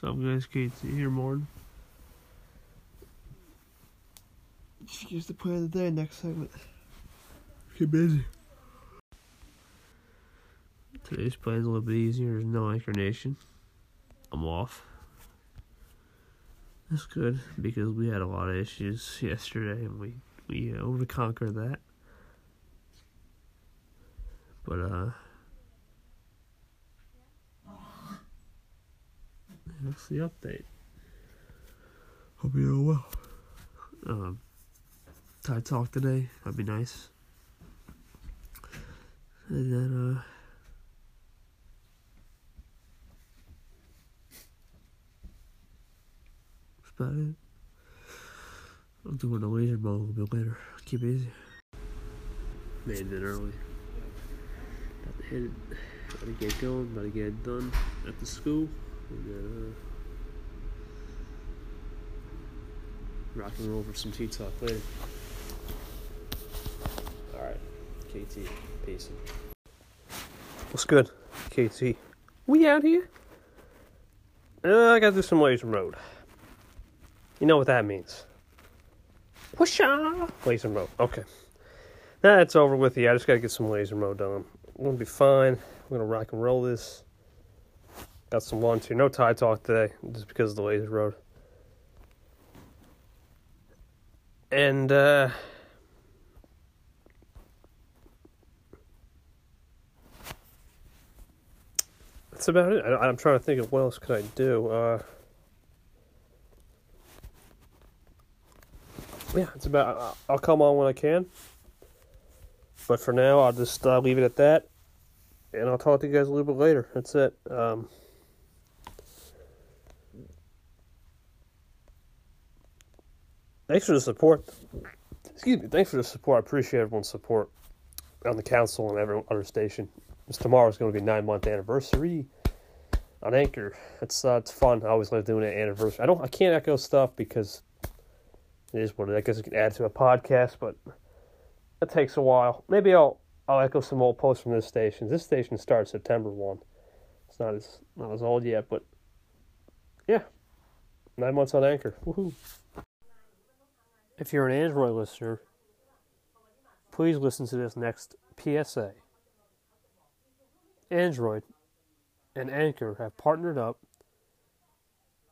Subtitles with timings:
[0.00, 0.46] What's up, guys?
[0.46, 1.48] Katie here, morning.
[4.84, 6.52] Excuse the plan of the day, next segment.
[7.76, 8.24] Get busy.
[11.02, 12.34] Today's plan's a little bit easier.
[12.34, 13.36] There's no incarnation.
[14.30, 14.84] I'm off.
[16.88, 20.14] That's good because we had a lot of issues yesterday and we
[20.46, 21.80] we uh, overconquered that.
[24.64, 25.10] But uh
[29.82, 30.64] that's the update.
[32.36, 33.06] Hope you're doing well.
[34.06, 34.40] Um,
[35.42, 36.28] Thai talk today.
[36.44, 37.08] That'd be nice.
[39.48, 40.22] And then, uh,
[46.78, 47.34] that's about it.
[49.06, 50.58] I'm doing the laser mode a little bit later.
[50.84, 51.30] Keep it easy.
[52.84, 53.52] Made it early.
[55.02, 55.50] About to hit it.
[56.10, 56.90] About to get going.
[56.92, 57.72] About to get it done
[58.06, 58.68] at the school.
[63.34, 64.80] Rock and roll for some tea talk later.
[67.34, 67.56] Alright,
[68.08, 68.38] KT,
[68.84, 69.16] pacing.
[70.70, 71.10] What's good,
[71.50, 71.96] KT?
[72.46, 73.08] We out here?
[74.64, 75.94] Uh, I gotta do some laser mode.
[77.38, 78.26] You know what that means.
[79.56, 80.28] Whoosha!
[80.44, 80.88] Laser mode.
[80.98, 81.22] Okay.
[82.20, 83.08] That's over with you.
[83.08, 84.44] I just gotta get some laser mode done.
[84.76, 85.52] I'm gonna be fine.
[85.52, 87.04] I'm gonna rock and roll this.
[88.30, 88.96] Got some lunch here.
[88.96, 91.14] No Thai talk today, just because of the laser road.
[94.50, 95.30] And uh
[102.30, 102.84] that's about it.
[102.84, 104.68] I, I'm trying to think of what else could I do.
[104.68, 105.02] Uh
[109.34, 110.16] yeah, it's about.
[110.28, 111.26] I'll come on when I can.
[112.86, 114.68] But for now, I'll just uh, leave it at that,
[115.52, 116.88] and I'll talk to you guys a little bit later.
[116.94, 117.34] That's it.
[117.50, 117.88] Um,
[123.68, 124.44] thanks for the support.
[125.30, 125.68] Excuse me.
[125.68, 126.36] Thanks for the support.
[126.36, 127.50] I appreciate everyone's support
[128.26, 129.88] on the council and every other station.
[130.26, 132.26] This tomorrow's going to be nine month anniversary
[133.22, 133.76] on Anchor.
[134.02, 134.82] It's uh, it's fun.
[134.84, 136.02] I always love doing an anniversary.
[136.02, 136.20] I don't.
[136.22, 137.62] I can't echo stuff because
[138.72, 139.16] it is what it is.
[139.16, 140.76] I guess it can add to a podcast, but
[141.80, 142.64] it takes a while.
[142.68, 145.08] Maybe I'll I'll echo some old posts from this station.
[145.08, 146.58] This station started September one.
[147.28, 148.84] It's not as not as old yet, but
[150.06, 150.22] yeah,
[151.16, 151.96] nine months on Anchor.
[152.04, 152.32] Woohoo!
[154.18, 155.42] If you're an Android listener,
[156.90, 158.94] please listen to this next PSA.
[160.90, 161.44] Android
[162.34, 163.78] and Anchor have partnered up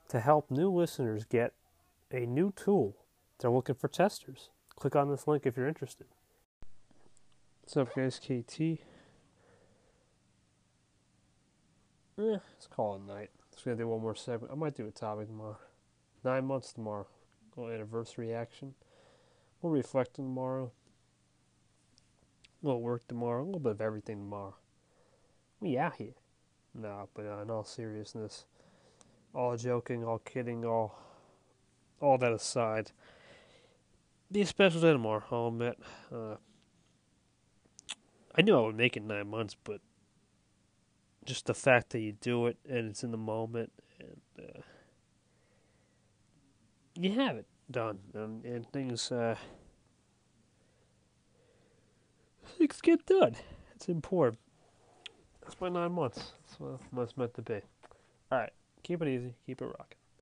[0.09, 1.53] to help new listeners get
[2.13, 2.97] a new tool.
[3.39, 4.51] They're looking for testers.
[4.77, 6.07] Click on this link if you're interested.
[7.63, 8.21] What's up, guys?
[8.21, 8.61] KT.
[8.61, 8.79] Eh,
[12.19, 13.31] let's call it night.
[13.53, 14.53] Just gonna do one more segment.
[14.53, 15.59] I might do a topic tomorrow.
[16.23, 17.09] Nine months tomorrow.
[17.57, 18.75] Little anniversary action.
[19.61, 20.73] We'll reflect tomorrow.
[22.63, 23.43] A little work tomorrow.
[23.43, 24.57] A little bit of everything tomorrow.
[25.61, 26.15] We out here.
[26.75, 28.45] No, but uh, in all seriousness,
[29.35, 30.99] all joking, all kidding, all
[32.01, 32.93] all that aside,
[34.35, 35.25] a special day tomorrow.
[35.31, 35.79] I'll admit.
[36.13, 36.37] Uh,
[38.35, 39.81] I knew I would make it nine months, but
[41.25, 44.61] just the fact that you do it and it's in the moment and uh,
[46.97, 49.37] you have it done and, and things uh,
[52.59, 53.37] things get done.
[53.75, 54.39] It's important.
[55.43, 56.33] That's my nine months.
[56.59, 57.61] That's what it's meant to be.
[58.33, 58.53] All right,
[58.83, 59.99] keep it easy, keep it rocking.